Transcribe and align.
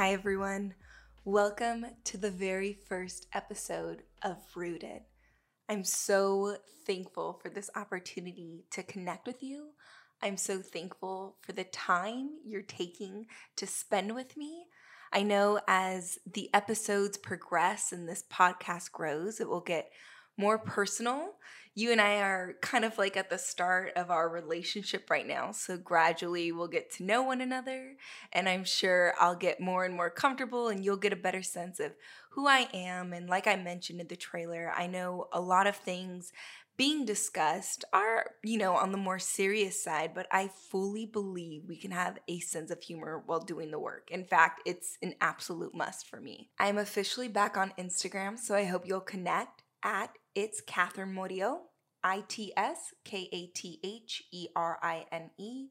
Hi, 0.00 0.14
everyone. 0.14 0.72
Welcome 1.26 1.84
to 2.04 2.16
the 2.16 2.30
very 2.30 2.72
first 2.72 3.26
episode 3.34 4.02
of 4.22 4.38
Rooted. 4.54 5.02
I'm 5.68 5.84
so 5.84 6.56
thankful 6.86 7.38
for 7.42 7.50
this 7.50 7.68
opportunity 7.76 8.64
to 8.70 8.82
connect 8.82 9.26
with 9.26 9.42
you. 9.42 9.72
I'm 10.22 10.38
so 10.38 10.62
thankful 10.62 11.36
for 11.42 11.52
the 11.52 11.64
time 11.64 12.30
you're 12.46 12.62
taking 12.62 13.26
to 13.56 13.66
spend 13.66 14.14
with 14.14 14.38
me. 14.38 14.64
I 15.12 15.22
know 15.22 15.60
as 15.68 16.18
the 16.24 16.48
episodes 16.54 17.18
progress 17.18 17.92
and 17.92 18.08
this 18.08 18.24
podcast 18.32 18.92
grows, 18.92 19.38
it 19.38 19.50
will 19.50 19.60
get 19.60 19.90
more 20.40 20.58
personal. 20.58 21.34
You 21.74 21.92
and 21.92 22.00
I 22.00 22.16
are 22.16 22.56
kind 22.62 22.84
of 22.84 22.98
like 22.98 23.16
at 23.16 23.30
the 23.30 23.38
start 23.38 23.92
of 23.94 24.10
our 24.10 24.28
relationship 24.28 25.08
right 25.08 25.26
now. 25.26 25.52
So 25.52 25.76
gradually 25.76 26.50
we'll 26.50 26.66
get 26.66 26.90
to 26.94 27.04
know 27.04 27.22
one 27.22 27.40
another. 27.40 27.96
And 28.32 28.48
I'm 28.48 28.64
sure 28.64 29.14
I'll 29.20 29.36
get 29.36 29.60
more 29.60 29.84
and 29.84 29.94
more 29.94 30.10
comfortable 30.10 30.68
and 30.68 30.84
you'll 30.84 30.96
get 30.96 31.12
a 31.12 31.16
better 31.16 31.42
sense 31.42 31.78
of 31.78 31.92
who 32.30 32.48
I 32.48 32.68
am. 32.74 33.12
And 33.12 33.28
like 33.28 33.46
I 33.46 33.56
mentioned 33.56 34.00
in 34.00 34.08
the 34.08 34.16
trailer, 34.16 34.72
I 34.74 34.88
know 34.88 35.28
a 35.32 35.40
lot 35.40 35.66
of 35.66 35.76
things 35.76 36.32
being 36.80 37.04
discussed 37.04 37.84
are, 37.92 38.30
you 38.42 38.56
know, 38.56 38.74
on 38.74 38.90
the 38.90 38.96
more 38.96 39.18
serious 39.18 39.84
side, 39.84 40.12
but 40.14 40.26
I 40.32 40.48
fully 40.70 41.04
believe 41.04 41.64
we 41.68 41.76
can 41.76 41.90
have 41.90 42.18
a 42.26 42.40
sense 42.40 42.70
of 42.70 42.82
humor 42.82 43.22
while 43.26 43.40
doing 43.40 43.70
the 43.70 43.78
work. 43.78 44.08
In 44.10 44.24
fact, 44.24 44.62
it's 44.64 44.96
an 45.02 45.14
absolute 45.20 45.74
must 45.74 46.08
for 46.08 46.22
me. 46.22 46.48
I'm 46.58 46.78
officially 46.78 47.28
back 47.28 47.58
on 47.58 47.74
Instagram, 47.78 48.38
so 48.38 48.54
I 48.54 48.64
hope 48.64 48.86
you'll 48.86 49.00
connect 49.00 49.62
at 49.84 50.10
it's 50.34 50.60
Katherine 50.60 51.14
Murillo, 51.14 51.62
I 52.02 52.24
T 52.28 52.52
S 52.56 52.94
K 53.04 53.28
A 53.32 53.46
T 53.48 53.80
H 53.84 54.22
E 54.32 54.48
R 54.54 54.78
I 54.82 55.06
N 55.12 55.30
E 55.38 55.68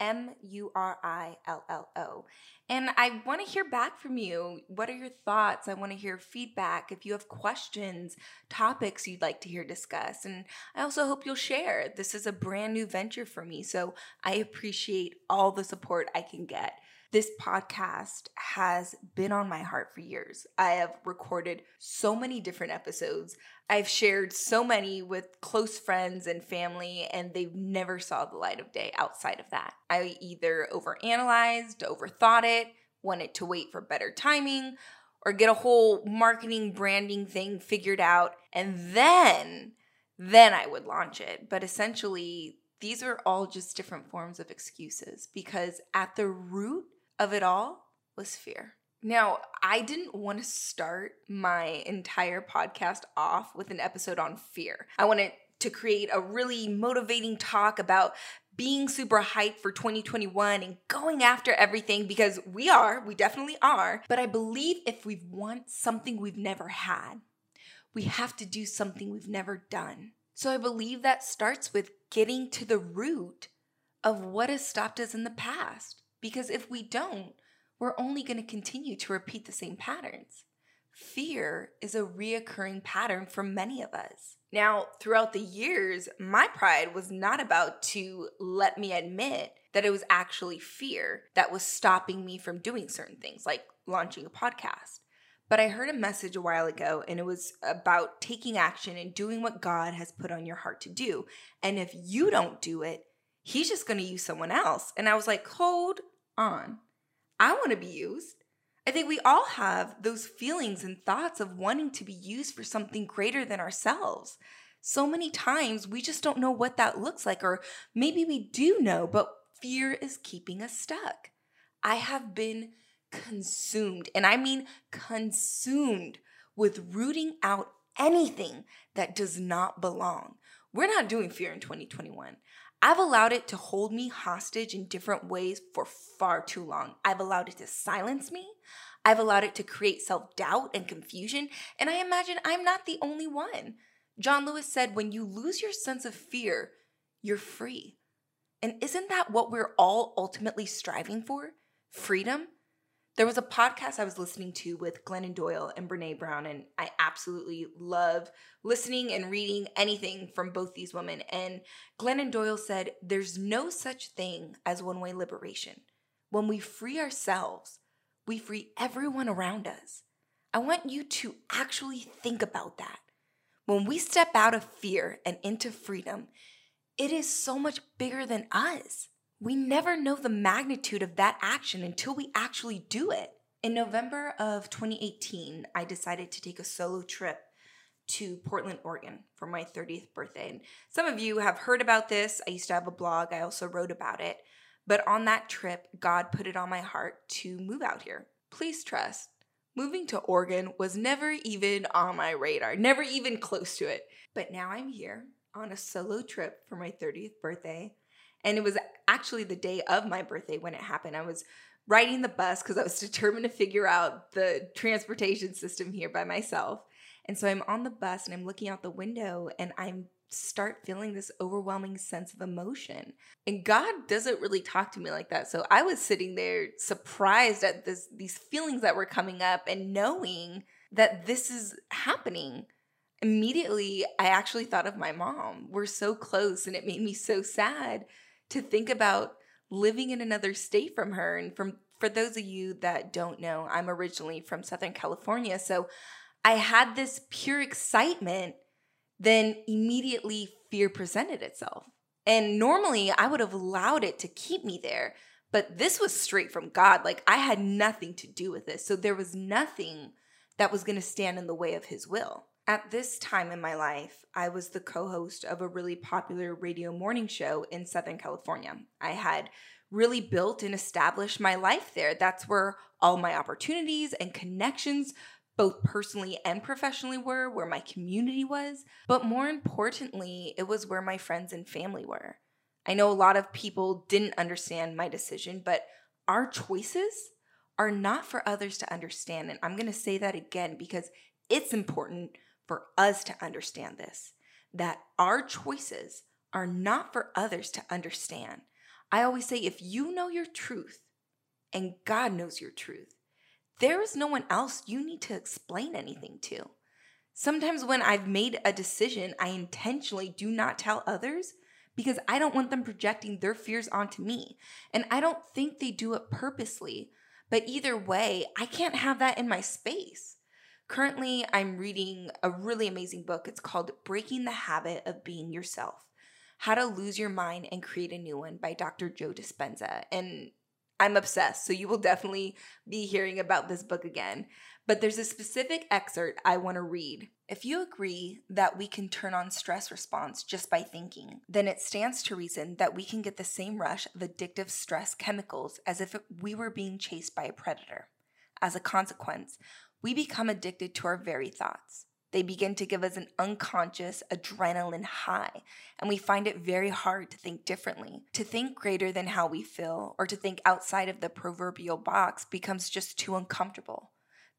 M 0.00 0.30
U 0.42 0.70
R 0.74 0.98
I 1.02 1.36
L 1.46 1.64
L 1.68 1.88
O. 1.96 2.24
And 2.68 2.90
I 2.96 3.20
want 3.24 3.44
to 3.44 3.50
hear 3.50 3.64
back 3.64 3.98
from 3.98 4.18
you. 4.18 4.60
What 4.68 4.90
are 4.90 4.96
your 4.96 5.08
thoughts? 5.24 5.68
I 5.68 5.74
want 5.74 5.92
to 5.92 5.98
hear 5.98 6.18
feedback. 6.18 6.92
If 6.92 7.06
you 7.06 7.12
have 7.12 7.28
questions, 7.28 8.16
topics 8.50 9.06
you'd 9.06 9.22
like 9.22 9.40
to 9.42 9.48
hear 9.48 9.64
discussed. 9.64 10.24
And 10.24 10.44
I 10.74 10.82
also 10.82 11.06
hope 11.06 11.24
you'll 11.24 11.34
share. 11.34 11.92
This 11.96 12.14
is 12.14 12.26
a 12.26 12.32
brand 12.32 12.74
new 12.74 12.86
venture 12.86 13.26
for 13.26 13.44
me. 13.44 13.62
So 13.62 13.94
I 14.22 14.34
appreciate 14.34 15.16
all 15.30 15.50
the 15.50 15.64
support 15.64 16.10
I 16.14 16.22
can 16.22 16.44
get. 16.44 16.72
This 17.10 17.30
podcast 17.40 18.28
has 18.34 18.94
been 19.14 19.32
on 19.32 19.48
my 19.48 19.62
heart 19.62 19.94
for 19.94 20.00
years. 20.00 20.46
I 20.58 20.72
have 20.72 20.92
recorded 21.06 21.62
so 21.78 22.14
many 22.14 22.38
different 22.38 22.74
episodes. 22.74 23.34
I've 23.70 23.88
shared 23.88 24.34
so 24.34 24.62
many 24.62 25.00
with 25.00 25.40
close 25.40 25.78
friends 25.78 26.26
and 26.26 26.44
family, 26.44 27.08
and 27.10 27.32
they've 27.32 27.54
never 27.54 27.98
saw 27.98 28.26
the 28.26 28.36
light 28.36 28.60
of 28.60 28.72
day 28.72 28.92
outside 28.94 29.40
of 29.40 29.48
that. 29.52 29.72
I 29.88 30.18
either 30.20 30.68
overanalyzed, 30.70 31.78
overthought 31.78 32.44
it, 32.44 32.68
wanted 33.02 33.32
to 33.36 33.46
wait 33.46 33.72
for 33.72 33.80
better 33.80 34.10
timing, 34.10 34.76
or 35.24 35.32
get 35.32 35.48
a 35.48 35.54
whole 35.54 36.04
marketing 36.04 36.72
branding 36.72 37.24
thing 37.24 37.58
figured 37.58 38.00
out, 38.00 38.34
and 38.52 38.94
then 38.94 39.72
then 40.18 40.52
I 40.52 40.66
would 40.66 40.84
launch 40.84 41.22
it. 41.22 41.48
But 41.48 41.64
essentially, 41.64 42.58
these 42.80 43.02
are 43.02 43.20
all 43.24 43.46
just 43.46 43.76
different 43.76 44.10
forms 44.10 44.38
of 44.38 44.50
excuses 44.50 45.28
because 45.32 45.80
at 45.94 46.14
the 46.16 46.26
root 46.26 46.84
of 47.18 47.32
it 47.32 47.42
all 47.42 47.84
was 48.16 48.36
fear. 48.36 48.74
Now, 49.02 49.38
I 49.62 49.80
didn't 49.80 50.14
want 50.14 50.38
to 50.38 50.44
start 50.44 51.12
my 51.28 51.82
entire 51.86 52.40
podcast 52.40 53.02
off 53.16 53.54
with 53.54 53.70
an 53.70 53.78
episode 53.78 54.18
on 54.18 54.36
fear. 54.36 54.86
I 54.98 55.04
wanted 55.04 55.32
to 55.60 55.70
create 55.70 56.08
a 56.12 56.20
really 56.20 56.68
motivating 56.68 57.36
talk 57.36 57.78
about 57.78 58.14
being 58.56 58.88
super 58.88 59.22
hyped 59.22 59.58
for 59.58 59.70
2021 59.70 60.62
and 60.62 60.76
going 60.88 61.22
after 61.22 61.52
everything 61.52 62.08
because 62.08 62.40
we 62.44 62.68
are, 62.68 63.04
we 63.06 63.14
definitely 63.14 63.56
are. 63.62 64.02
But 64.08 64.18
I 64.18 64.26
believe 64.26 64.78
if 64.84 65.06
we 65.06 65.22
want 65.30 65.70
something 65.70 66.20
we've 66.20 66.36
never 66.36 66.68
had, 66.68 67.20
we 67.94 68.02
have 68.02 68.36
to 68.36 68.46
do 68.46 68.66
something 68.66 69.10
we've 69.10 69.28
never 69.28 69.64
done. 69.70 70.12
So 70.34 70.50
I 70.50 70.56
believe 70.56 71.02
that 71.02 71.22
starts 71.22 71.72
with 71.72 71.92
getting 72.10 72.50
to 72.50 72.64
the 72.64 72.78
root 72.78 73.48
of 74.02 74.24
what 74.24 74.50
has 74.50 74.66
stopped 74.66 74.98
us 74.98 75.14
in 75.14 75.24
the 75.24 75.30
past. 75.30 76.02
Because 76.20 76.50
if 76.50 76.70
we 76.70 76.82
don't, 76.82 77.32
we're 77.78 77.98
only 77.98 78.22
going 78.22 78.38
to 78.38 78.42
continue 78.42 78.96
to 78.96 79.12
repeat 79.12 79.46
the 79.46 79.52
same 79.52 79.76
patterns. 79.76 80.44
Fear 80.92 81.70
is 81.80 81.94
a 81.94 82.02
reoccurring 82.02 82.82
pattern 82.82 83.26
for 83.26 83.42
many 83.42 83.82
of 83.82 83.94
us. 83.94 84.36
Now, 84.52 84.86
throughout 85.00 85.32
the 85.32 85.40
years, 85.40 86.08
my 86.18 86.48
pride 86.54 86.94
was 86.94 87.10
not 87.10 87.40
about 87.40 87.82
to 87.82 88.28
let 88.40 88.78
me 88.78 88.92
admit 88.92 89.52
that 89.74 89.84
it 89.84 89.90
was 89.90 90.02
actually 90.10 90.58
fear 90.58 91.24
that 91.34 91.52
was 91.52 91.62
stopping 91.62 92.24
me 92.24 92.38
from 92.38 92.58
doing 92.58 92.88
certain 92.88 93.16
things, 93.16 93.44
like 93.46 93.62
launching 93.86 94.26
a 94.26 94.30
podcast. 94.30 95.00
But 95.48 95.60
I 95.60 95.68
heard 95.68 95.88
a 95.88 95.94
message 95.94 96.34
a 96.34 96.42
while 96.42 96.66
ago, 96.66 97.04
and 97.06 97.20
it 97.20 97.24
was 97.24 97.52
about 97.62 98.20
taking 98.20 98.58
action 98.58 98.96
and 98.96 99.14
doing 99.14 99.40
what 99.40 99.62
God 99.62 99.94
has 99.94 100.12
put 100.12 100.32
on 100.32 100.46
your 100.46 100.56
heart 100.56 100.80
to 100.82 100.90
do. 100.90 101.26
And 101.62 101.78
if 101.78 101.92
you 101.94 102.30
don't 102.30 102.60
do 102.60 102.82
it, 102.82 103.04
He's 103.48 103.70
just 103.70 103.86
going 103.86 103.96
to 103.96 104.04
use 104.04 104.22
someone 104.22 104.50
else. 104.50 104.92
And 104.94 105.08
I 105.08 105.14
was 105.14 105.26
like, 105.26 105.46
hold 105.48 106.00
on. 106.38 106.78
I 107.38 107.52
want 107.52 107.70
to 107.70 107.76
be 107.76 107.86
used. 107.86 108.44
I 108.86 108.90
think 108.90 109.06
we 109.06 109.20
all 109.20 109.44
have 109.44 110.02
those 110.02 110.26
feelings 110.26 110.82
and 110.82 111.04
thoughts 111.04 111.40
of 111.40 111.58
wanting 111.58 111.90
to 111.90 112.04
be 112.04 112.12
used 112.14 112.54
for 112.54 112.64
something 112.64 113.04
greater 113.04 113.44
than 113.44 113.60
ourselves. 113.60 114.38
So 114.80 115.06
many 115.06 115.30
times 115.30 115.86
we 115.86 116.00
just 116.00 116.22
don't 116.22 116.38
know 116.38 116.50
what 116.50 116.78
that 116.78 116.98
looks 116.98 117.26
like, 117.26 117.44
or 117.44 117.60
maybe 117.94 118.24
we 118.24 118.38
do 118.38 118.78
know, 118.80 119.06
but 119.06 119.28
fear 119.60 119.92
is 119.92 120.18
keeping 120.22 120.62
us 120.62 120.78
stuck. 120.78 121.30
I 121.82 121.96
have 121.96 122.34
been 122.34 122.70
consumed, 123.10 124.08
and 124.14 124.24
I 124.24 124.36
mean 124.36 124.66
consumed 124.90 126.18
with 126.56 126.94
rooting 126.94 127.36
out 127.42 127.68
anything 127.98 128.64
that 128.94 129.14
does 129.14 129.38
not 129.38 129.80
belong. 129.80 130.36
We're 130.72 130.86
not 130.86 131.08
doing 131.08 131.30
fear 131.30 131.52
in 131.52 131.60
2021. 131.60 132.36
I've 132.80 132.98
allowed 132.98 133.32
it 133.32 133.48
to 133.48 133.56
hold 133.56 133.92
me 133.92 134.08
hostage 134.08 134.74
in 134.74 134.86
different 134.86 135.28
ways 135.28 135.60
for 135.74 135.84
far 135.84 136.42
too 136.42 136.64
long. 136.64 136.94
I've 137.04 137.20
allowed 137.20 137.48
it 137.48 137.56
to 137.58 137.66
silence 137.66 138.30
me. 138.30 138.46
I've 139.04 139.18
allowed 139.18 139.44
it 139.44 139.54
to 139.56 139.62
create 139.62 140.02
self 140.02 140.36
doubt 140.36 140.70
and 140.74 140.86
confusion. 140.86 141.48
And 141.78 141.90
I 141.90 142.00
imagine 142.00 142.36
I'm 142.44 142.62
not 142.62 142.86
the 142.86 142.98
only 143.02 143.26
one. 143.26 143.74
John 144.20 144.46
Lewis 144.46 144.66
said, 144.66 144.94
when 144.94 145.12
you 145.12 145.24
lose 145.24 145.62
your 145.62 145.72
sense 145.72 146.04
of 146.04 146.14
fear, 146.14 146.70
you're 147.22 147.36
free. 147.36 147.98
And 148.60 148.82
isn't 148.82 149.08
that 149.08 149.30
what 149.30 149.50
we're 149.50 149.74
all 149.78 150.14
ultimately 150.16 150.66
striving 150.66 151.22
for? 151.22 151.50
Freedom? 151.90 152.48
There 153.18 153.26
was 153.26 153.36
a 153.36 153.42
podcast 153.42 153.98
I 153.98 154.04
was 154.04 154.16
listening 154.16 154.52
to 154.52 154.76
with 154.76 155.04
Glennon 155.04 155.34
Doyle 155.34 155.72
and 155.76 155.88
Brene 155.88 156.20
Brown, 156.20 156.46
and 156.46 156.62
I 156.78 156.90
absolutely 157.00 157.66
love 157.76 158.30
listening 158.62 159.12
and 159.12 159.28
reading 159.28 159.66
anything 159.74 160.30
from 160.36 160.50
both 160.50 160.72
these 160.72 160.94
women. 160.94 161.22
And 161.22 161.62
Glennon 162.00 162.30
Doyle 162.30 162.56
said, 162.56 162.92
There's 163.02 163.36
no 163.36 163.70
such 163.70 164.10
thing 164.10 164.54
as 164.64 164.84
one 164.84 165.00
way 165.00 165.12
liberation. 165.12 165.80
When 166.30 166.46
we 166.46 166.60
free 166.60 167.00
ourselves, 167.00 167.80
we 168.28 168.38
free 168.38 168.70
everyone 168.78 169.28
around 169.28 169.66
us. 169.66 170.04
I 170.54 170.58
want 170.58 170.88
you 170.88 171.02
to 171.02 171.34
actually 171.50 172.06
think 172.22 172.40
about 172.40 172.78
that. 172.78 173.00
When 173.66 173.84
we 173.84 173.98
step 173.98 174.28
out 174.36 174.54
of 174.54 174.62
fear 174.62 175.18
and 175.26 175.38
into 175.42 175.72
freedom, 175.72 176.28
it 176.96 177.10
is 177.10 177.28
so 177.28 177.58
much 177.58 177.80
bigger 177.98 178.24
than 178.24 178.46
us 178.52 179.08
we 179.40 179.54
never 179.54 179.96
know 179.96 180.16
the 180.16 180.28
magnitude 180.28 181.02
of 181.02 181.16
that 181.16 181.38
action 181.40 181.82
until 181.82 182.14
we 182.14 182.30
actually 182.34 182.84
do 182.88 183.10
it. 183.10 183.30
In 183.62 183.74
November 183.74 184.34
of 184.38 184.68
2018, 184.70 185.66
I 185.74 185.84
decided 185.84 186.30
to 186.32 186.40
take 186.40 186.58
a 186.58 186.64
solo 186.64 187.02
trip 187.02 187.40
to 188.08 188.36
Portland, 188.38 188.78
Oregon 188.84 189.20
for 189.34 189.46
my 189.46 189.64
30th 189.64 190.12
birthday. 190.14 190.50
And 190.50 190.60
some 190.88 191.06
of 191.06 191.20
you 191.20 191.38
have 191.38 191.58
heard 191.58 191.80
about 191.80 192.08
this. 192.08 192.40
I 192.46 192.52
used 192.52 192.68
to 192.68 192.74
have 192.74 192.86
a 192.86 192.92
blog, 192.92 193.32
I 193.32 193.40
also 193.40 193.66
wrote 193.66 193.90
about 193.90 194.20
it. 194.20 194.38
But 194.86 195.06
on 195.06 195.26
that 195.26 195.48
trip, 195.48 195.86
God 196.00 196.32
put 196.32 196.46
it 196.46 196.56
on 196.56 196.70
my 196.70 196.80
heart 196.80 197.28
to 197.28 197.58
move 197.58 197.82
out 197.82 198.02
here. 198.02 198.26
Please 198.50 198.82
trust, 198.82 199.28
moving 199.76 200.06
to 200.06 200.18
Oregon 200.18 200.72
was 200.78 200.96
never 200.96 201.30
even 201.44 201.86
on 201.94 202.16
my 202.16 202.30
radar, 202.30 202.74
never 202.74 203.02
even 203.02 203.38
close 203.38 203.76
to 203.76 203.84
it. 203.84 204.08
But 204.34 204.50
now 204.50 204.70
I'm 204.70 204.88
here 204.88 205.26
on 205.54 205.70
a 205.70 205.76
solo 205.76 206.22
trip 206.22 206.60
for 206.68 206.76
my 206.76 206.90
30th 206.90 207.32
birthday. 207.42 207.92
And 208.44 208.56
it 208.56 208.64
was 208.64 208.78
actually 209.06 209.44
the 209.44 209.56
day 209.56 209.82
of 209.82 210.06
my 210.06 210.22
birthday 210.22 210.58
when 210.58 210.74
it 210.74 210.80
happened. 210.80 211.16
I 211.16 211.22
was 211.22 211.44
riding 211.86 212.22
the 212.22 212.28
bus 212.28 212.62
because 212.62 212.78
I 212.78 212.82
was 212.82 213.00
determined 213.00 213.44
to 213.44 213.50
figure 213.50 213.86
out 213.86 214.32
the 214.32 214.68
transportation 214.76 215.54
system 215.54 215.92
here 215.92 216.08
by 216.08 216.24
myself. 216.24 216.80
And 217.24 217.36
so 217.36 217.48
I'm 217.48 217.62
on 217.68 217.84
the 217.84 217.90
bus 217.90 218.26
and 218.26 218.34
I'm 218.34 218.46
looking 218.46 218.68
out 218.68 218.82
the 218.82 218.90
window 218.90 219.50
and 219.58 219.72
I'm 219.76 220.06
start 220.30 220.78
feeling 220.84 221.14
this 221.14 221.30
overwhelming 221.40 221.96
sense 221.96 222.34
of 222.34 222.40
emotion. 222.40 223.14
And 223.46 223.64
God 223.64 224.06
doesn't 224.08 224.40
really 224.40 224.60
talk 224.60 224.92
to 224.92 225.00
me 225.00 225.10
like 225.10 225.30
that. 225.30 225.48
So 225.48 225.64
I 225.70 225.82
was 225.82 226.00
sitting 226.00 226.34
there 226.34 226.68
surprised 226.76 227.64
at 227.64 227.84
this 227.84 228.08
these 228.14 228.36
feelings 228.36 228.82
that 228.82 228.96
were 228.96 229.06
coming 229.06 229.42
up 229.42 229.62
and 229.66 229.92
knowing 229.92 230.64
that 230.92 231.26
this 231.26 231.50
is 231.50 231.78
happening. 231.90 232.66
Immediately, 233.20 234.04
I 234.18 234.26
actually 234.26 234.64
thought 234.64 234.86
of 234.86 234.96
my 234.96 235.12
mom. 235.12 235.68
We're 235.70 235.86
so 235.86 236.14
close 236.14 236.66
and 236.66 236.76
it 236.76 236.86
made 236.86 237.02
me 237.02 237.14
so 237.14 237.42
sad 237.42 238.04
to 238.50 238.62
think 238.62 238.88
about 238.90 239.32
living 239.70 240.10
in 240.10 240.20
another 240.20 240.54
state 240.54 240.94
from 240.94 241.12
her 241.12 241.36
and 241.36 241.54
from 241.54 241.78
For 241.98 242.08
those 242.08 242.36
of 242.36 242.44
you 242.44 242.74
that 242.74 243.12
don't 243.12 243.40
know, 243.40 243.66
I'm 243.70 243.90
originally 243.90 244.40
from 244.40 244.62
Southern 244.62 244.92
California. 244.92 245.58
So 245.58 245.88
I 246.44 246.52
had 246.52 246.94
this 246.94 247.20
pure 247.30 247.60
excitement, 247.60 248.54
then 249.18 249.56
immediately 249.66 250.48
fear 250.70 250.88
presented 250.88 251.42
itself. 251.42 251.84
And 252.24 252.58
normally 252.58 253.10
I 253.10 253.26
would 253.26 253.40
have 253.40 253.52
allowed 253.52 254.04
it 254.04 254.18
to 254.20 254.28
keep 254.28 254.64
me 254.64 254.78
there. 254.82 255.14
But 255.50 255.78
this 255.78 255.98
was 255.98 256.12
straight 256.12 256.52
from 256.52 256.68
God. 256.68 257.04
Like 257.04 257.22
I 257.26 257.38
had 257.38 257.58
nothing 257.58 258.14
to 258.14 258.26
do 258.26 258.52
with 258.52 258.66
this. 258.66 258.84
So 258.86 258.96
there 258.96 259.14
was 259.14 259.34
nothing 259.34 260.12
that 260.58 260.70
was 260.70 260.84
going 260.84 260.96
to 260.96 261.02
stand 261.02 261.38
in 261.38 261.46
the 261.46 261.54
way 261.54 261.74
of 261.74 261.86
his 261.86 262.06
will. 262.06 262.44
At 262.68 262.90
this 262.90 263.18
time 263.18 263.50
in 263.50 263.62
my 263.62 263.74
life, 263.74 264.26
I 264.34 264.50
was 264.50 264.68
the 264.68 264.80
co 264.80 265.08
host 265.08 265.42
of 265.42 265.62
a 265.62 265.66
really 265.66 265.96
popular 265.96 266.54
radio 266.54 266.92
morning 266.92 267.26
show 267.26 267.64
in 267.70 267.86
Southern 267.86 268.18
California. 268.18 268.76
I 269.00 269.12
had 269.12 269.48
really 269.90 270.20
built 270.20 270.62
and 270.62 270.74
established 270.74 271.40
my 271.40 271.54
life 271.54 271.92
there. 271.94 272.12
That's 272.12 272.46
where 272.46 272.76
all 273.00 273.16
my 273.16 273.34
opportunities 273.34 274.12
and 274.12 274.34
connections, 274.34 275.14
both 275.56 275.82
personally 275.82 276.40
and 276.44 276.62
professionally, 276.62 277.16
were, 277.16 277.48
where 277.48 277.64
my 277.64 277.80
community 277.80 278.44
was. 278.44 278.84
But 279.06 279.24
more 279.24 279.48
importantly, 279.48 280.52
it 280.58 280.68
was 280.68 280.86
where 280.86 281.00
my 281.00 281.16
friends 281.16 281.54
and 281.54 281.66
family 281.66 282.04
were. 282.04 282.36
I 282.84 282.92
know 282.92 283.10
a 283.10 283.12
lot 283.12 283.38
of 283.38 283.50
people 283.50 284.04
didn't 284.10 284.36
understand 284.36 284.94
my 284.94 285.08
decision, 285.08 285.62
but 285.64 285.86
our 286.28 286.46
choices 286.46 287.30
are 287.78 287.90
not 287.90 288.26
for 288.26 288.46
others 288.46 288.76
to 288.76 288.92
understand. 288.92 289.48
And 289.48 289.58
I'm 289.62 289.74
going 289.74 289.86
to 289.86 289.92
say 289.94 290.18
that 290.18 290.34
again 290.34 290.76
because 290.78 291.08
it's 291.48 291.72
important 291.72 292.32
for 292.68 292.84
us 292.96 293.24
to 293.24 293.44
understand 293.44 293.98
this 293.98 294.32
that 294.74 294.98
our 295.18 295.42
choices 295.42 296.24
are 296.52 296.66
not 296.66 297.12
for 297.12 297.30
others 297.34 297.70
to 297.70 297.82
understand. 297.90 298.60
I 299.10 299.22
always 299.22 299.46
say 299.46 299.56
if 299.56 299.80
you 299.80 300.14
know 300.14 300.28
your 300.28 300.44
truth 300.44 301.00
and 301.72 301.94
God 302.04 302.34
knows 302.34 302.60
your 302.60 302.70
truth, 302.70 303.14
there 303.80 304.02
is 304.02 304.14
no 304.14 304.26
one 304.26 304.44
else 304.50 304.82
you 304.86 305.04
need 305.04 305.22
to 305.22 305.34
explain 305.34 305.96
anything 305.96 306.38
to. 306.42 306.68
Sometimes 307.32 307.84
when 307.84 308.02
I've 308.02 308.26
made 308.26 308.58
a 308.64 308.72
decision, 308.72 309.34
I 309.38 309.48
intentionally 309.48 310.34
do 310.36 310.50
not 310.50 310.78
tell 310.78 311.04
others 311.06 311.54
because 311.94 312.18
I 312.28 312.38
don't 312.38 312.54
want 312.54 312.70
them 312.70 312.82
projecting 312.82 313.38
their 313.38 313.54
fears 313.54 313.88
onto 313.88 314.22
me. 314.22 314.58
And 314.92 315.04
I 315.10 315.20
don't 315.20 315.38
think 315.54 315.78
they 315.78 315.90
do 315.90 316.14
it 316.14 316.30
purposely. 316.30 317.10
But 317.50 317.64
either 317.66 317.96
way, 317.96 318.46
I 318.58 318.66
can't 318.66 318.96
have 318.96 319.20
that 319.20 319.38
in 319.38 319.48
my 319.48 319.60
space. 319.60 320.37
Currently, 320.88 321.44
I'm 321.52 321.76
reading 321.76 322.30
a 322.42 322.50
really 322.50 322.88
amazing 322.88 323.24
book. 323.24 323.46
It's 323.46 323.60
called 323.60 323.90
Breaking 324.04 324.46
the 324.46 324.50
Habit 324.50 325.02
of 325.04 325.22
Being 325.22 325.52
Yourself 325.52 326.06
How 326.56 326.74
to 326.74 326.86
Lose 326.86 327.18
Your 327.18 327.28
Mind 327.28 327.68
and 327.70 327.82
Create 327.82 328.10
a 328.10 328.18
New 328.18 328.38
One 328.38 328.56
by 328.56 328.72
Dr. 328.72 329.10
Joe 329.10 329.34
Dispenza. 329.34 330.04
And 330.10 330.52
I'm 330.98 331.18
obsessed, 331.18 331.66
so 331.66 331.74
you 331.74 331.88
will 331.88 331.98
definitely 331.98 332.56
be 332.88 333.04
hearing 333.04 333.38
about 333.38 333.68
this 333.68 333.82
book 333.82 334.06
again. 334.06 334.46
But 334.86 335.02
there's 335.02 335.18
a 335.18 335.24
specific 335.24 335.84
excerpt 335.90 336.40
I 336.42 336.56
want 336.56 336.76
to 336.76 336.82
read. 336.82 337.28
If 337.50 337.66
you 337.66 337.82
agree 337.82 338.40
that 338.48 338.78
we 338.78 338.86
can 338.86 339.10
turn 339.10 339.34
on 339.34 339.50
stress 339.50 339.90
response 339.90 340.42
just 340.42 340.70
by 340.70 340.80
thinking, 340.80 341.42
then 341.50 341.68
it 341.68 341.82
stands 341.82 342.22
to 342.24 342.34
reason 342.34 342.76
that 342.76 342.94
we 342.94 343.04
can 343.04 343.20
get 343.20 343.36
the 343.36 343.44
same 343.44 343.78
rush 343.78 344.06
of 344.14 344.22
addictive 344.22 344.70
stress 344.70 345.14
chemicals 345.14 345.80
as 345.86 346.00
if 346.00 346.16
we 346.40 346.54
were 346.54 346.70
being 346.70 346.98
chased 346.98 347.34
by 347.34 347.44
a 347.44 347.52
predator. 347.52 348.08
As 348.60 348.74
a 348.74 348.80
consequence, 348.80 349.56
we 350.02 350.14
become 350.14 350.48
addicted 350.48 350.94
to 350.94 351.06
our 351.06 351.16
very 351.16 351.48
thoughts. 351.48 352.06
They 352.30 352.42
begin 352.42 352.74
to 352.74 352.86
give 352.86 353.02
us 353.02 353.16
an 353.16 353.28
unconscious 353.38 354.22
adrenaline 354.30 355.04
high, 355.04 355.62
and 355.98 356.08
we 356.08 356.18
find 356.18 356.46
it 356.46 356.58
very 356.58 356.90
hard 356.90 357.30
to 357.30 357.38
think 357.38 357.64
differently. 357.64 358.20
To 358.34 358.44
think 358.44 358.74
greater 358.74 359.12
than 359.12 359.28
how 359.28 359.46
we 359.46 359.62
feel 359.62 360.14
or 360.18 360.26
to 360.26 360.36
think 360.36 360.60
outside 360.66 361.08
of 361.08 361.20
the 361.20 361.30
proverbial 361.30 361.96
box 361.96 362.44
becomes 362.44 362.90
just 362.90 363.18
too 363.18 363.34
uncomfortable. 363.34 364.10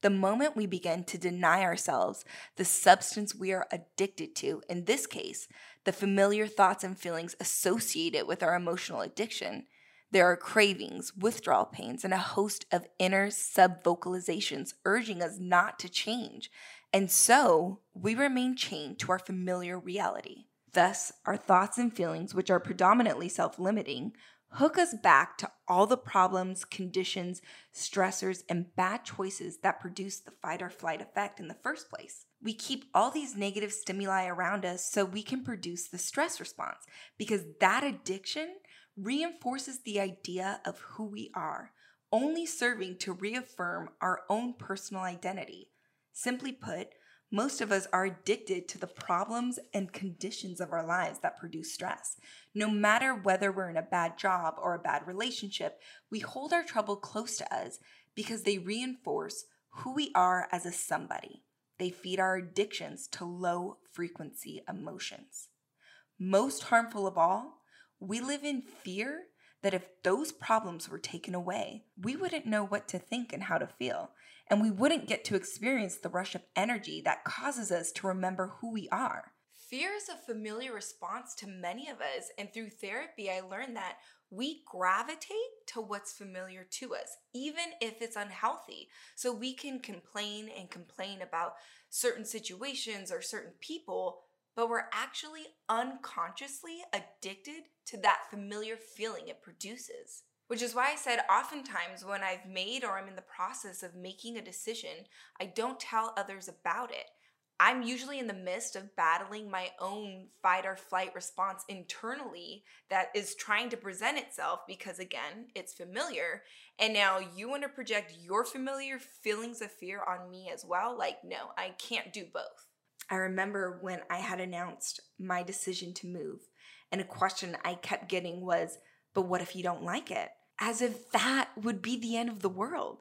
The 0.02 0.10
moment 0.10 0.56
we 0.56 0.66
begin 0.66 1.04
to 1.06 1.18
deny 1.18 1.62
ourselves 1.62 2.24
the 2.56 2.66
substance 2.66 3.36
we 3.36 3.52
are 3.52 3.68
addicted 3.72 4.36
to, 4.38 4.62
in 4.70 4.86
this 4.86 5.06
case, 5.06 5.48
the 5.84 5.92
familiar 5.92 6.48
thoughts 6.48 6.84
and 6.84 6.98
feelings 6.98 7.36
associated 7.40 8.26
with 8.26 8.42
our 8.42 8.56
emotional 8.56 9.02
addiction, 9.02 9.66
there 10.12 10.26
are 10.26 10.36
cravings, 10.36 11.16
withdrawal 11.16 11.66
pains, 11.66 12.04
and 12.04 12.14
a 12.14 12.18
host 12.18 12.66
of 12.72 12.88
inner 12.98 13.28
subvocalizations 13.28 14.74
urging 14.86 15.22
us 15.22 15.38
not 15.40 15.78
to 15.80 15.90
change. 15.90 16.50
And 16.92 17.12
so 17.12 17.82
we 17.94 18.16
remain 18.16 18.56
chained 18.56 19.00
to 19.00 19.12
our 19.12 19.20
familiar 19.20 19.78
reality. 19.78 20.46
Thus, 20.74 21.12
our 21.26 21.38
thoughts 21.38 21.78
and 21.78 21.96
feelings, 21.96 22.34
which 22.34 22.50
are 22.50 22.60
predominantly 22.60 23.30
self 23.30 23.60
limiting, 23.60 24.14
hook 24.54 24.78
us 24.78 24.96
back 24.96 25.38
to 25.38 25.52
all 25.68 25.86
the 25.86 25.98
problems, 25.98 26.66
conditions, 26.66 27.42
stressors, 27.74 28.44
and 28.50 28.76
bad 28.76 29.06
choices 29.06 29.60
that 29.60 29.80
produce 29.80 30.20
the 30.20 30.32
fight 30.32 30.62
or 30.62 30.70
flight 30.70 31.02
effect 31.02 31.40
in 31.40 31.48
the 31.48 31.58
first 31.62 31.90
place. 31.90 32.26
We 32.42 32.54
keep 32.54 32.86
all 32.94 33.12
these 33.12 33.36
negative 33.36 33.72
stimuli 33.72 34.26
around 34.26 34.66
us 34.66 34.84
so 34.84 35.06
we 35.06 35.22
can 35.22 35.44
produce 35.44 35.88
the 35.88 35.98
stress 35.98 36.40
response 36.40 36.86
because 37.18 37.44
that 37.60 37.84
addiction 37.84 38.56
reinforces 39.02 39.80
the 39.80 40.00
idea 40.00 40.62
of 40.66 40.80
who 40.80 41.06
we 41.06 41.32
are, 41.34 41.72
only 42.12 42.46
serving 42.46 42.98
to 42.98 43.14
reaffirm 43.14 43.90
our 44.02 44.22
own 44.30 44.54
personal 44.54 45.04
identity. 45.04 45.70
Simply 46.12 46.52
put, 46.52 46.90
most 47.32 47.62
of 47.62 47.72
us 47.72 47.88
are 47.94 48.06
addicted 48.06 48.68
to 48.68 48.80
the 48.80 48.88
problems 48.88 49.60
and 49.74 49.94
conditions 49.94 50.60
of 50.60 50.74
our 50.74 50.86
lives 50.86 51.20
that 51.20 51.38
produce 51.38 51.72
stress. 51.72 52.18
No 52.56 52.70
matter 52.70 53.14
whether 53.14 53.52
we're 53.52 53.70
in 53.70 53.78
a 53.78 53.84
bad 53.84 54.18
job 54.18 54.56
or 54.60 54.74
a 54.74 54.80
bad 54.80 55.06
relationship, 55.06 55.80
we 56.10 56.20
hold 56.20 56.54
our 56.54 56.64
trouble 56.64 56.96
close 56.96 57.38
to 57.38 57.54
us 57.54 57.78
because 58.16 58.44
they 58.44 58.58
reinforce 58.58 59.46
who 59.70 59.94
we 59.94 60.12
are 60.16 60.48
as 60.52 60.66
a 60.66 60.72
somebody. 60.72 61.44
They 61.78 61.92
feed 61.92 62.20
our 62.20 62.36
addictions 62.36 63.08
to 63.10 63.26
low 63.26 63.78
frequency 63.92 64.64
emotions. 64.68 65.50
Most 66.20 66.64
harmful 66.64 67.06
of 67.06 67.18
all, 67.18 67.59
we 68.00 68.22
live 68.22 68.44
in 68.44 68.62
fear 68.62 69.24
that 69.62 69.74
if 69.74 69.88
those 70.04 70.32
problems 70.32 70.88
were 70.88 71.00
taken 71.00 71.36
away, 71.36 71.84
we 72.02 72.16
wouldn't 72.16 72.46
know 72.46 72.64
what 72.64 72.88
to 72.88 73.00
think 73.00 73.34
and 73.34 73.44
how 73.44 73.58
to 73.58 73.68
feel 73.68 74.12
and 74.50 74.62
we 74.62 74.72
wouldn't 74.72 75.08
get 75.08 75.24
to 75.26 75.36
experience 75.36 75.98
the 75.98 76.10
rush 76.10 76.36
of 76.36 76.42
energy 76.56 77.02
that 77.06 77.24
causes 77.24 77.72
us 77.72 77.92
to 77.92 78.08
remember 78.08 78.54
who 78.60 78.72
we 78.72 78.90
are. 78.90 79.32
Fear 79.70 79.92
is 79.94 80.10
a 80.10 80.16
familiar 80.26 80.74
response 80.74 81.36
to 81.36 81.48
many 81.48 81.90
of 81.90 81.98
us, 81.98 82.32
and 82.40 82.52
through 82.52 82.70
therapy, 82.70 83.30
I 83.30 83.42
learned 83.42 83.76
that 83.76 83.98
we 84.32 84.64
gravitate 84.66 85.36
to 85.68 85.82
what's 85.82 86.14
familiar 86.14 86.66
to 86.80 86.96
us, 86.96 87.18
even 87.36 87.66
if 87.80 88.02
it's 88.02 88.16
unhealthy. 88.16 88.90
So 89.16 89.32
we 89.32 89.54
can 89.54 89.80
complain 89.80 90.50
and 90.58 90.72
complain 90.72 91.22
about 91.22 91.54
certain 91.90 92.26
situations 92.26 93.12
or 93.12 93.22
certain 93.22 93.54
people, 93.62 94.22
but 94.60 94.70
we're 94.70 94.90
actually 94.92 95.46
unconsciously 95.70 96.80
addicted 96.92 97.70
to 97.86 97.96
that 97.96 98.30
familiar 98.30 98.76
feeling 98.76 99.30
it 99.30 99.42
produces. 99.42 100.24
Which 100.48 100.62
is 100.62 100.76
why 100.76 100.90
I 100.92 100.98
said 100.98 101.20
oftentimes 101.32 102.04
when 102.04 102.24
I've 102.24 102.46
made 102.46 102.84
or 102.84 102.98
I'm 102.98 103.08
in 103.08 103.16
the 103.16 103.22
process 103.22 103.84
of 103.84 103.96
making 103.96 104.36
a 104.36 104.42
decision, 104.42 105.06
I 105.40 105.46
don't 105.46 105.80
tell 105.80 106.14
others 106.18 106.50
about 106.50 106.92
it. 106.92 107.06
I'm 107.58 107.84
usually 107.84 108.20
in 108.20 108.28
the 108.28 108.34
midst 108.34 108.76
of 108.76 108.94
battling 108.98 109.50
my 109.50 109.70
own 109.80 110.28
fight 110.42 110.66
or 110.66 110.76
flight 110.76 111.16
response 111.16 111.64
internally 111.70 112.66
that 112.90 113.12
is 113.16 113.36
trying 113.36 113.70
to 113.70 113.78
present 113.78 114.18
itself 114.18 114.68
because, 114.68 115.00
again, 115.00 115.48
it's 115.56 115.74
familiar. 115.74 116.44
And 116.80 116.94
now 116.94 117.20
you 117.34 117.48
want 117.48 117.64
to 117.64 117.70
project 117.70 118.14
your 118.22 118.44
familiar 118.44 119.00
feelings 119.00 119.62
of 119.62 119.72
fear 119.72 120.02
on 120.06 120.30
me 120.30 120.52
as 120.54 120.66
well? 120.66 120.98
Like, 120.98 121.24
no, 121.24 121.52
I 121.58 121.70
can't 121.78 122.12
do 122.12 122.26
both. 122.34 122.69
I 123.10 123.16
remember 123.16 123.80
when 123.82 124.02
I 124.10 124.18
had 124.18 124.40
announced 124.40 125.02
my 125.20 125.44
decision 125.44 125.94
to 125.96 126.08
move, 126.08 126.42
and 126.92 127.02
a 127.02 127.06
question 127.06 127.58
I 127.64 127.76
kept 127.76 128.10
getting 128.10 128.42
was, 128.42 128.78
but 129.14 129.24
what 129.24 129.42
if 129.42 129.56
you 129.56 129.64
don't 129.64 129.84
like 129.84 130.12
it? 130.12 130.30
as 130.60 130.82
if 130.82 131.10
that 131.12 131.50
would 131.56 131.82
be 131.82 131.98
the 131.98 132.18
end 132.18 132.30
of 132.30 132.42
the 132.42 132.50
world. 132.50 133.00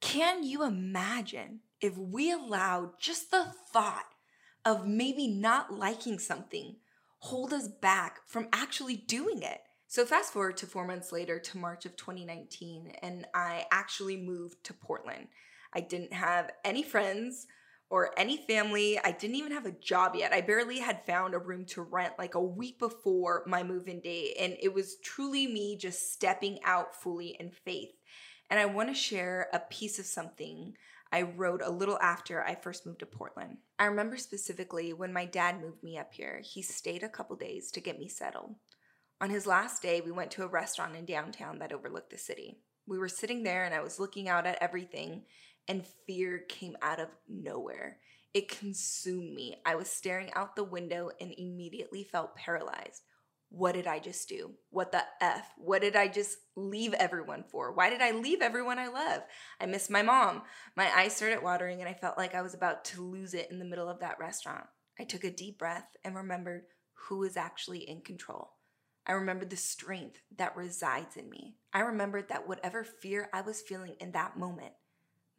Can 0.00 0.42
you 0.44 0.64
imagine 0.64 1.60
if 1.80 1.96
we 1.96 2.30
allowed 2.30 3.00
just 3.00 3.30
the 3.30 3.52
thought 3.72 4.06
of 4.64 4.86
maybe 4.86 5.26
not 5.26 5.76
liking 5.76 6.18
something 6.18 6.76
hold 7.18 7.52
us 7.52 7.68
back 7.68 8.20
from 8.26 8.48
actually 8.52 8.96
doing 8.96 9.42
it? 9.42 9.60
So, 9.88 10.06
fast 10.06 10.32
forward 10.32 10.56
to 10.58 10.66
four 10.66 10.86
months 10.86 11.12
later 11.12 11.38
to 11.38 11.58
March 11.58 11.84
of 11.84 11.96
2019, 11.96 12.94
and 13.02 13.26
I 13.34 13.66
actually 13.70 14.16
moved 14.16 14.64
to 14.64 14.72
Portland. 14.72 15.28
I 15.74 15.80
didn't 15.80 16.14
have 16.14 16.50
any 16.64 16.82
friends 16.82 17.46
or 17.92 18.18
any 18.18 18.38
family. 18.38 18.98
I 19.04 19.12
didn't 19.12 19.36
even 19.36 19.52
have 19.52 19.66
a 19.66 19.70
job 19.70 20.14
yet. 20.16 20.32
I 20.32 20.40
barely 20.40 20.78
had 20.78 21.04
found 21.04 21.34
a 21.34 21.38
room 21.38 21.66
to 21.66 21.82
rent 21.82 22.14
like 22.18 22.34
a 22.34 22.40
week 22.40 22.78
before 22.78 23.44
my 23.46 23.62
move 23.62 23.86
in 23.86 24.00
date. 24.00 24.34
And 24.40 24.56
it 24.62 24.72
was 24.72 24.96
truly 25.04 25.46
me 25.46 25.76
just 25.76 26.10
stepping 26.10 26.58
out 26.64 26.94
fully 27.02 27.36
in 27.38 27.50
faith. 27.50 27.90
And 28.48 28.58
I 28.58 28.64
want 28.64 28.88
to 28.88 28.94
share 28.94 29.48
a 29.52 29.58
piece 29.58 29.98
of 29.98 30.06
something 30.06 30.72
I 31.12 31.20
wrote 31.20 31.60
a 31.62 31.70
little 31.70 31.98
after 31.98 32.42
I 32.42 32.54
first 32.54 32.86
moved 32.86 33.00
to 33.00 33.06
Portland. 33.06 33.58
I 33.78 33.84
remember 33.84 34.16
specifically 34.16 34.94
when 34.94 35.12
my 35.12 35.26
dad 35.26 35.60
moved 35.60 35.82
me 35.82 35.98
up 35.98 36.14
here, 36.14 36.40
he 36.42 36.62
stayed 36.62 37.02
a 37.02 37.10
couple 37.10 37.36
days 37.36 37.70
to 37.72 37.82
get 37.82 37.98
me 37.98 38.08
settled. 38.08 38.54
On 39.20 39.28
his 39.28 39.46
last 39.46 39.82
day, 39.82 40.00
we 40.00 40.12
went 40.12 40.30
to 40.30 40.44
a 40.44 40.48
restaurant 40.48 40.96
in 40.96 41.04
downtown 41.04 41.58
that 41.58 41.74
overlooked 41.74 42.08
the 42.08 42.16
city. 42.16 42.56
We 42.86 42.98
were 42.98 43.08
sitting 43.08 43.42
there 43.42 43.64
and 43.64 43.74
I 43.74 43.82
was 43.82 44.00
looking 44.00 44.30
out 44.30 44.46
at 44.46 44.58
everything, 44.62 45.24
and 45.68 45.86
fear 46.06 46.38
came 46.48 46.76
out 46.82 47.00
of 47.00 47.08
nowhere. 47.28 47.98
It 48.34 48.48
consumed 48.48 49.34
me. 49.34 49.56
I 49.66 49.74
was 49.74 49.88
staring 49.88 50.32
out 50.34 50.56
the 50.56 50.64
window 50.64 51.10
and 51.20 51.34
immediately 51.36 52.04
felt 52.04 52.34
paralyzed. 52.34 53.02
What 53.50 53.72
did 53.72 53.86
I 53.86 53.98
just 53.98 54.30
do? 54.30 54.52
What 54.70 54.92
the 54.92 55.02
F? 55.20 55.46
What 55.58 55.82
did 55.82 55.94
I 55.94 56.08
just 56.08 56.38
leave 56.56 56.94
everyone 56.94 57.44
for? 57.50 57.72
Why 57.72 57.90
did 57.90 58.00
I 58.00 58.12
leave 58.12 58.40
everyone 58.40 58.78
I 58.78 58.88
love? 58.88 59.22
I 59.60 59.66
miss 59.66 59.90
my 59.90 60.00
mom. 60.00 60.42
My 60.74 60.88
eyes 60.96 61.14
started 61.14 61.42
watering 61.42 61.80
and 61.80 61.88
I 61.88 61.92
felt 61.92 62.16
like 62.16 62.34
I 62.34 62.40
was 62.40 62.54
about 62.54 62.86
to 62.86 63.02
lose 63.02 63.34
it 63.34 63.50
in 63.50 63.58
the 63.58 63.66
middle 63.66 63.90
of 63.90 64.00
that 64.00 64.18
restaurant. 64.18 64.64
I 64.98 65.04
took 65.04 65.24
a 65.24 65.30
deep 65.30 65.58
breath 65.58 65.88
and 66.02 66.16
remembered 66.16 66.62
who 66.94 67.24
is 67.24 67.36
actually 67.36 67.80
in 67.80 68.00
control. 68.00 68.52
I 69.06 69.12
remembered 69.12 69.50
the 69.50 69.56
strength 69.56 70.22
that 70.38 70.56
resides 70.56 71.16
in 71.16 71.28
me. 71.28 71.56
I 71.74 71.80
remembered 71.80 72.28
that 72.28 72.48
whatever 72.48 72.84
fear 72.84 73.28
I 73.34 73.42
was 73.42 73.60
feeling 73.60 73.96
in 74.00 74.12
that 74.12 74.38
moment, 74.38 74.72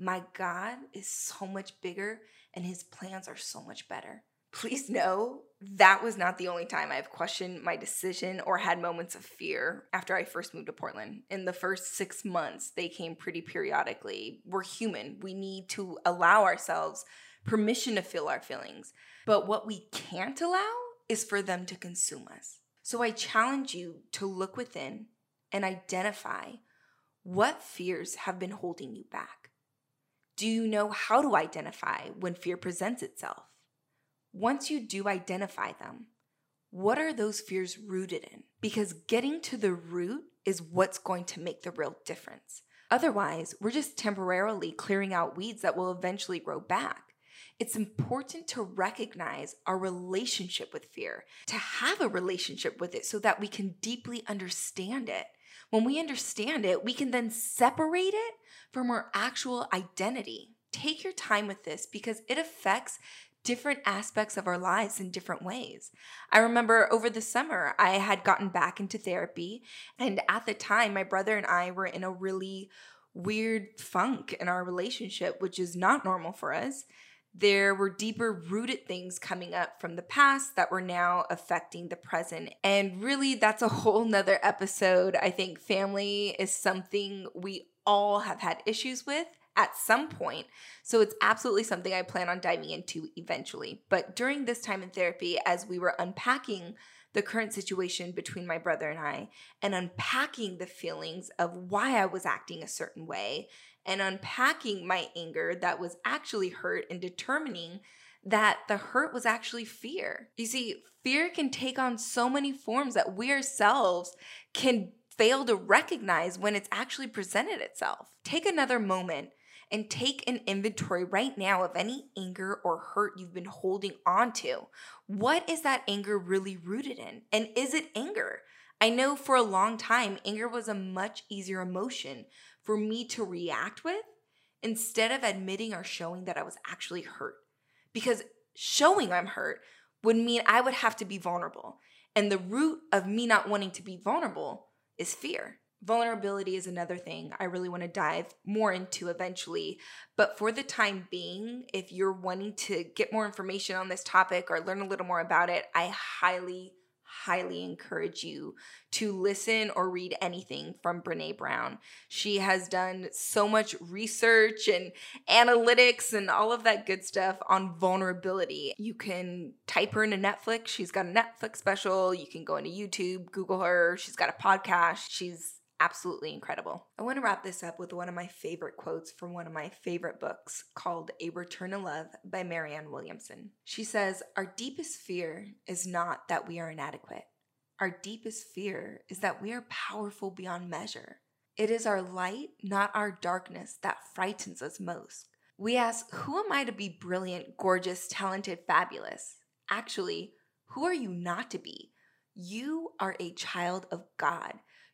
my 0.04 0.24
God 0.34 0.78
is 0.94 1.10
so 1.10 1.48
much 1.48 1.80
bigger 1.82 2.20
and 2.54 2.66
his 2.66 2.84
plans 2.84 3.28
are 3.28 3.38
so 3.38 3.62
much 3.62 3.88
better. 3.88 4.24
Please 4.52 4.90
know 4.90 5.42
that 5.78 6.04
was 6.04 6.18
not 6.18 6.38
the 6.38 6.50
only 6.50 6.66
time 6.66 6.92
I've 6.92 7.10
questioned 7.10 7.64
my 7.64 7.76
decision 7.76 8.40
or 8.42 8.60
had 8.60 8.80
moments 8.80 9.16
of 9.16 9.26
fear 9.26 9.86
after 9.94 10.16
I 10.16 10.26
first 10.26 10.54
moved 10.54 10.68
to 10.68 10.74
Portland. 10.74 11.24
In 11.32 11.46
the 11.46 11.54
first 11.54 11.96
six 11.96 12.24
months, 12.24 12.72
they 12.76 12.88
came 12.88 13.16
pretty 13.16 13.42
periodically. 13.42 14.42
We're 14.46 14.64
human, 14.64 15.20
we 15.22 15.34
need 15.34 15.70
to 15.70 15.98
allow 16.06 16.44
ourselves 16.44 17.04
permission 17.46 17.96
to 17.96 18.02
feel 18.02 18.28
our 18.28 18.42
feelings. 18.42 18.94
But 19.26 19.48
what 19.48 19.66
we 19.66 19.88
can't 19.92 20.40
allow 20.40 20.72
is 21.10 21.24
for 21.24 21.42
them 21.42 21.66
to 21.66 21.76
consume 21.76 22.28
us. 22.28 22.60
So 22.84 23.02
I 23.02 23.12
challenge 23.12 23.74
you 23.74 24.02
to 24.14 24.26
look 24.28 24.58
within 24.58 25.08
and 25.52 25.64
identify 25.64 26.52
what 27.24 27.64
fears 27.64 28.16
have 28.16 28.38
been 28.38 28.52
holding 28.52 28.96
you 28.96 29.06
back. 29.12 29.43
Do 30.36 30.48
you 30.48 30.68
know 30.68 30.90
how 30.90 31.22
to 31.22 31.36
identify 31.36 32.08
when 32.20 32.34
fear 32.34 32.58
presents 32.58 33.04
itself? 33.04 33.44
Once 34.32 34.72
you 34.72 34.80
do 34.80 35.08
identify 35.08 35.74
them, 35.74 36.08
what 36.72 36.98
are 36.98 37.14
those 37.14 37.40
fears 37.40 37.78
rooted 37.78 38.24
in? 38.24 38.44
Because 38.60 38.94
getting 38.94 39.42
to 39.42 39.58
the 39.58 39.74
root 39.74 40.24
is 40.44 40.60
what's 40.60 40.98
going 40.98 41.26
to 41.26 41.40
make 41.40 41.62
the 41.62 41.72
real 41.72 41.98
difference. 42.04 42.64
Otherwise, 42.90 43.54
we're 43.62 43.70
just 43.70 43.96
temporarily 43.96 44.72
clearing 44.72 45.14
out 45.14 45.38
weeds 45.38 45.62
that 45.62 45.78
will 45.78 45.92
eventually 45.92 46.40
grow 46.40 46.60
back. 46.60 47.14
It's 47.60 47.76
important 47.76 48.48
to 48.50 48.64
recognize 48.64 49.56
our 49.68 49.78
relationship 49.78 50.74
with 50.74 50.86
fear, 50.86 51.26
to 51.48 51.56
have 51.56 52.02
a 52.02 52.10
relationship 52.10 52.82
with 52.82 52.96
it 52.96 53.06
so 53.06 53.20
that 53.20 53.40
we 53.40 53.48
can 53.48 53.76
deeply 53.82 54.24
understand 54.28 55.10
it. 55.10 55.28
When 55.74 55.86
we 55.86 56.00
understand 56.00 56.66
it, 56.66 56.86
we 56.86 56.94
can 56.94 57.10
then 57.10 57.32
separate 57.32 58.14
it 58.14 58.36
from 58.72 58.92
our 58.92 59.10
actual 59.16 59.68
identity. 59.74 60.52
Take 60.72 61.04
your 61.04 61.14
time 61.14 61.48
with 61.48 61.64
this 61.64 61.88
because 61.88 62.22
it 62.30 62.38
affects 62.38 63.00
different 63.44 63.80
aspects 63.84 64.38
of 64.38 64.46
our 64.46 64.60
lives 64.60 65.00
in 65.00 65.10
different 65.10 65.42
ways. 65.42 65.90
I 66.32 66.38
remember 66.38 66.88
over 66.94 67.10
the 67.10 67.22
summer, 67.22 67.74
I 67.80 67.94
had 67.94 68.24
gotten 68.24 68.50
back 68.50 68.80
into 68.80 69.00
therapy, 69.00 69.64
and 69.98 70.22
at 70.30 70.46
the 70.46 70.54
time, 70.54 70.94
my 70.94 71.04
brother 71.04 71.36
and 71.38 71.48
I 71.48 71.72
were 71.72 71.88
in 71.88 72.04
a 72.04 72.12
really 72.12 72.70
weird 73.16 73.80
funk 73.80 74.34
in 74.40 74.48
our 74.48 74.64
relationship, 74.64 75.42
which 75.42 75.58
is 75.58 75.76
not 75.76 76.06
normal 76.06 76.34
for 76.34 76.54
us. 76.54 76.86
There 77.36 77.74
were 77.74 77.90
deeper 77.90 78.32
rooted 78.32 78.86
things 78.86 79.18
coming 79.18 79.54
up 79.54 79.82
from 79.82 79.96
the 79.96 80.04
past 80.04 80.56
that 80.56 80.72
were 80.72 80.82
now 80.82 81.26
affecting 81.30 81.90
the 81.90 81.96
present. 81.96 82.54
And 82.64 83.04
really, 83.04 83.36
that's 83.36 83.62
a 83.62 83.68
whole 83.84 84.06
nother 84.06 84.40
episode. 84.44 85.16
I 85.16 85.32
think 85.32 85.60
family 85.60 86.36
is 86.38 86.54
something 86.54 87.28
we 87.34 87.68
all 87.86 88.20
have 88.20 88.40
had 88.40 88.62
issues 88.66 89.06
with 89.06 89.28
at 89.56 89.76
some 89.76 90.10
point. 90.10 90.48
So 90.84 91.02
it's 91.02 91.16
absolutely 91.22 91.64
something 91.64 91.94
I 91.94 92.02
plan 92.02 92.30
on 92.30 92.40
diving 92.40 92.70
into 92.70 93.10
eventually. 93.16 93.82
But 93.90 94.16
during 94.16 94.46
this 94.46 94.62
time 94.62 94.84
in 94.84 94.90
therapy, 94.90 95.38
as 95.46 95.68
we 95.68 95.80
were 95.80 95.96
unpacking 96.00 96.76
the 97.14 97.22
current 97.22 97.54
situation 97.54 98.12
between 98.12 98.48
my 98.48 98.58
brother 98.58 98.90
and 98.90 99.00
I 99.00 99.30
and 99.62 99.76
unpacking 99.76 100.58
the 100.58 100.66
feelings 100.66 101.30
of 101.38 101.54
why 101.54 101.98
I 101.98 102.08
was 102.08 102.26
acting 102.26 102.64
a 102.64 102.68
certain 102.68 103.06
way 103.06 103.50
and 103.86 104.02
unpacking 104.02 104.88
my 104.88 105.10
anger 105.16 105.56
that 105.56 105.80
was 105.80 105.98
actually 106.06 106.50
hurt 106.50 106.86
and 106.90 107.02
determining 107.02 107.80
that 108.24 108.60
the 108.68 108.78
hurt 108.78 109.14
was 109.14 109.26
actually 109.26 109.66
fear. 109.66 110.30
You 110.38 110.46
see, 110.46 110.84
fear 111.04 111.30
can 111.30 111.50
take 111.50 111.78
on 111.78 111.98
so 111.98 112.30
many 112.30 112.52
forms 112.52 112.94
that 112.94 113.16
we 113.16 113.32
ourselves 113.32 114.16
can 114.54 114.92
fail 115.10 115.46
to 115.46 115.56
recognize 115.56 116.40
when 116.40 116.56
it's 116.56 116.70
actually 116.72 117.08
presented 117.08 117.62
itself. 117.62 118.10
Take 118.24 118.46
another 118.46 118.80
moment 118.80 119.30
and 119.72 119.90
take 119.90 120.24
an 120.28 120.40
inventory 120.46 121.04
right 121.04 121.38
now 121.38 121.64
of 121.64 121.76
any 121.76 122.06
anger 122.18 122.60
or 122.64 122.78
hurt 122.78 123.14
you've 123.18 123.34
been 123.34 123.46
holding 123.46 123.94
on 124.06 124.32
to. 124.32 124.68
What 125.08 125.50
is 125.50 125.62
that 125.62 125.84
anger 125.88 126.18
really 126.18 126.58
rooted 126.58 127.00
in? 127.00 127.24
And 127.32 127.50
is 127.56 127.74
it 127.74 127.90
anger? 127.96 128.42
I 128.80 128.90
know 128.90 129.16
for 129.16 129.36
a 129.36 129.42
long 129.42 129.78
time, 129.78 130.20
anger 130.26 130.48
was 130.48 130.68
a 130.68 130.74
much 130.74 131.24
easier 131.30 131.62
emotion 131.62 132.26
for 132.64 132.78
me 132.78 133.06
to 133.10 133.24
react 133.24 133.84
with 133.84 134.04
instead 134.62 135.12
of 135.12 135.24
admitting 135.24 135.74
or 135.74 135.84
showing 135.84 136.26
that 136.26 136.38
I 136.38 136.44
was 136.44 136.58
actually 136.70 137.02
hurt. 137.02 137.36
Because 137.94 138.24
showing 138.56 139.12
I'm 139.12 139.28
hurt 139.28 139.60
would 140.04 140.16
mean 140.16 140.42
I 140.46 140.62
would 140.62 140.76
have 140.76 140.96
to 140.98 141.06
be 141.06 141.18
vulnerable. 141.18 141.78
And 142.16 142.32
the 142.32 142.38
root 142.38 142.80
of 142.92 143.08
me 143.08 143.26
not 143.26 143.50
wanting 143.50 143.72
to 143.72 143.82
be 143.82 143.98
vulnerable 143.98 144.68
is 144.98 145.14
fear. 145.14 145.60
Vulnerability 145.84 146.56
is 146.56 146.66
another 146.66 146.98
thing 146.98 147.34
I 147.40 147.44
really 147.44 147.68
want 147.68 147.84
to 147.84 147.90
dive 147.90 148.28
more 148.46 148.72
into 148.72 149.10
eventually. 149.10 149.80
But 150.16 150.38
for 150.38 150.52
the 150.52 150.64
time 150.64 151.08
being, 151.12 151.66
if 151.74 151.92
you're 151.92 152.14
wanting 152.14 152.56
to 152.56 152.86
get 152.96 153.12
more 153.12 153.26
information 153.26 153.76
on 153.76 153.90
this 153.90 154.04
topic 154.04 154.50
or 154.50 154.62
learn 154.62 154.82
a 154.82 154.88
little 154.88 155.06
more 155.06 155.20
about 155.20 155.50
it, 155.50 155.66
I 155.76 155.88
highly, 155.88 156.72
highly 157.22 157.64
encourage 157.64 158.24
you 158.24 158.56
to 158.92 159.12
listen 159.14 159.72
or 159.76 159.90
read 159.90 160.16
anything 160.22 160.76
from 160.82 161.02
Brene 161.02 161.38
Brown. 161.38 161.78
She 162.08 162.40
has 162.40 162.68
done 162.68 163.10
so 163.12 163.48
much 163.48 163.76
research 163.80 164.68
and 164.68 164.92
analytics 165.30 166.14
and 166.14 166.30
all 166.30 166.52
of 166.52 166.64
that 166.64 166.86
good 166.86 167.04
stuff 167.04 167.38
on 167.48 167.78
vulnerability. 167.78 168.74
You 168.78 168.94
can 168.94 169.54
type 169.68 169.94
her 169.94 170.04
into 170.04 170.18
Netflix. 170.18 170.68
She's 170.68 170.92
got 170.92 171.06
a 171.06 171.10
Netflix 171.10 171.58
special. 171.58 172.14
You 172.14 172.28
can 172.28 172.44
go 172.44 172.58
into 172.58 172.70
YouTube, 172.70 173.32
Google 173.32 173.62
her. 173.62 173.98
She's 173.98 174.16
got 174.16 174.30
a 174.30 174.42
podcast. 174.44 175.06
She's 175.10 175.60
absolutely 175.84 176.34
incredible. 176.34 176.88
I 176.98 177.04
want 177.04 177.18
to 177.18 177.22
wrap 177.22 177.44
this 177.44 177.62
up 177.62 177.78
with 177.78 177.92
one 177.92 178.08
of 178.08 178.16
my 178.16 178.28
favorite 178.28 178.78
quotes 178.78 179.12
from 179.12 179.34
one 179.34 179.48
of 179.48 179.54
my 179.54 179.68
favorite 179.68 180.18
books 180.18 180.64
called 180.76 181.12
A 181.20 181.30
Return 181.32 181.72
to 181.72 181.78
Love 181.78 182.08
by 182.24 182.44
Marianne 182.44 182.90
Williamson. 182.90 183.50
She 183.66 183.84
says, 183.84 184.24
Our 184.38 184.54
deepest 184.56 184.96
fear 184.96 185.46
is 185.68 185.86
not 185.86 186.30
that 186.30 186.48
we 186.48 186.60
are 186.60 186.72
inadequate. 186.72 187.26
Our 187.82 188.00
deepest 188.02 188.48
fear 188.56 189.02
is 189.10 189.20
that 189.20 189.42
we 189.42 189.52
are 189.52 189.66
powerful 189.70 190.32
beyond 190.32 190.70
measure. 190.70 191.18
It 191.58 191.70
is 191.70 191.86
our 191.86 192.02
light, 192.02 192.52
not 192.64 192.92
our 192.96 193.12
darkness, 193.12 193.78
that 193.84 194.08
frightens 194.16 194.62
us 194.62 194.80
most. 194.80 195.28
We 195.58 195.76
ask, 195.76 196.10
Who 196.12 196.40
am 196.40 196.50
I 196.50 196.64
to 196.64 196.72
be 196.72 196.98
brilliant, 197.02 197.58
gorgeous, 197.58 198.08
talented, 198.08 198.60
fabulous? 198.66 199.36
Actually, 199.70 200.32
who 200.68 200.86
are 200.86 200.94
you 200.94 201.10
not 201.10 201.52
to 201.52 201.58
be? 201.58 201.92
You 202.36 202.92
are 203.02 203.18
a 203.20 203.34
child 203.34 203.86
of 203.92 204.06
God. 204.18 204.54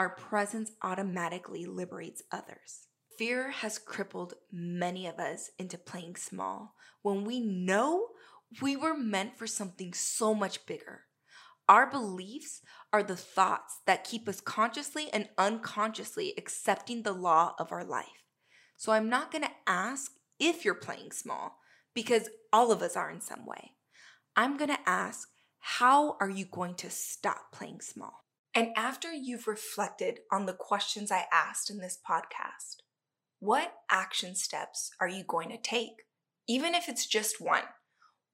our 0.00 0.08
presence 0.08 0.72
automatically 0.82 1.66
liberates 1.66 2.22
others. 2.32 2.86
Fear 3.18 3.50
has 3.50 3.78
crippled 3.78 4.32
many 4.50 5.06
of 5.06 5.18
us 5.18 5.50
into 5.58 5.76
playing 5.76 6.16
small 6.16 6.74
when 7.02 7.22
we 7.22 7.38
know 7.38 8.06
we 8.62 8.76
were 8.76 8.96
meant 8.96 9.36
for 9.36 9.46
something 9.46 9.92
so 9.92 10.34
much 10.34 10.64
bigger. 10.64 11.02
Our 11.68 11.90
beliefs 11.90 12.62
are 12.94 13.02
the 13.02 13.14
thoughts 13.14 13.80
that 13.86 14.08
keep 14.08 14.26
us 14.26 14.40
consciously 14.40 15.10
and 15.12 15.28
unconsciously 15.36 16.32
accepting 16.38 17.02
the 17.02 17.12
law 17.12 17.52
of 17.58 17.70
our 17.70 17.84
life. 17.84 18.24
So 18.78 18.92
I'm 18.92 19.10
not 19.10 19.30
going 19.30 19.44
to 19.44 19.50
ask 19.66 20.12
if 20.38 20.64
you're 20.64 20.72
playing 20.72 21.12
small 21.12 21.58
because 21.94 22.30
all 22.54 22.72
of 22.72 22.80
us 22.80 22.96
are 22.96 23.10
in 23.10 23.20
some 23.20 23.44
way. 23.44 23.72
I'm 24.34 24.56
going 24.56 24.70
to 24.70 24.88
ask, 24.88 25.28
how 25.58 26.16
are 26.20 26.30
you 26.30 26.46
going 26.46 26.76
to 26.76 26.88
stop 26.88 27.52
playing 27.52 27.82
small? 27.82 28.14
And 28.54 28.68
after 28.76 29.12
you've 29.12 29.46
reflected 29.46 30.20
on 30.32 30.46
the 30.46 30.52
questions 30.52 31.12
I 31.12 31.26
asked 31.32 31.70
in 31.70 31.78
this 31.78 31.98
podcast, 32.08 32.82
what 33.38 33.74
action 33.90 34.34
steps 34.34 34.90
are 35.00 35.08
you 35.08 35.24
going 35.24 35.50
to 35.50 35.56
take? 35.56 36.04
Even 36.48 36.74
if 36.74 36.88
it's 36.88 37.06
just 37.06 37.40
one, 37.40 37.62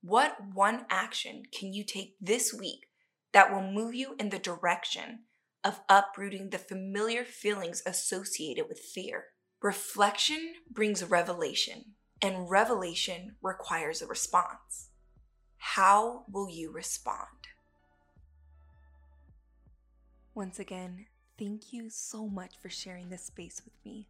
what 0.03 0.37
one 0.55 0.87
action 0.89 1.43
can 1.57 1.73
you 1.73 1.85
take 1.85 2.17
this 2.21 2.55
week 2.55 2.87
that 3.33 3.53
will 3.53 3.71
move 3.71 3.95
you 3.95 4.17
in 4.19 4.31
the 4.31 4.39
direction 4.39 5.21
of 5.63 5.81
uprooting 5.89 6.51
the 6.51 6.59
familiar 6.59 7.25
feelings 7.25 7.83
associated 7.85 8.67
with 8.69 8.79
fear? 8.79 9.25
Reflection 9.63 10.55
brings 10.71 11.05
revelation, 11.05 11.95
and 12.23 12.49
revelation 12.49 13.37
requires 13.43 14.01
a 14.01 14.07
response. 14.07 14.91
How 15.59 16.25
will 16.31 16.49
you 16.49 16.73
respond? 16.73 17.46
Once 20.37 20.59
again, 20.59 21.07
thank 21.39 21.73
you 21.73 21.89
so 21.89 22.29
much 22.29 22.59
for 22.61 22.69
sharing 22.69 23.09
this 23.09 23.25
space 23.25 23.63
with 23.65 23.73
me. 23.87 24.07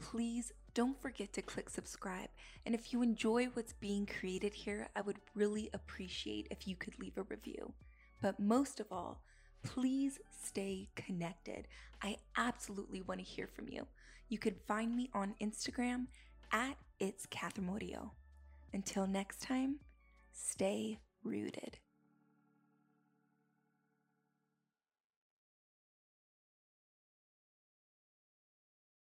Please 0.00 0.50
don't 0.72 0.98
forget 1.02 1.34
to 1.34 1.42
click 1.42 1.68
subscribe. 1.68 2.30
And 2.64 2.74
if 2.74 2.94
you 2.94 3.02
enjoy 3.02 3.48
what's 3.52 3.74
being 3.74 4.06
created 4.06 4.54
here, 4.54 4.88
I 4.96 5.02
would 5.02 5.18
really 5.34 5.68
appreciate 5.74 6.48
if 6.50 6.66
you 6.66 6.76
could 6.76 6.98
leave 6.98 7.18
a 7.18 7.24
review. 7.24 7.74
But 8.22 8.40
most 8.40 8.80
of 8.80 8.86
all, 8.90 9.20
please 9.64 10.18
stay 10.42 10.88
connected. 10.96 11.68
I 12.02 12.16
absolutely 12.38 13.02
want 13.02 13.20
to 13.20 13.26
hear 13.26 13.46
from 13.46 13.68
you. 13.68 13.86
You 14.30 14.38
can 14.38 14.54
find 14.66 14.96
me 14.96 15.10
on 15.12 15.34
Instagram 15.42 16.06
at 16.52 16.78
It's 17.00 17.26
Katherine 17.26 17.66
Murillo. 17.66 18.12
Until 18.72 19.06
next 19.06 19.42
time, 19.42 19.80
stay 20.32 21.00
rooted. 21.22 21.76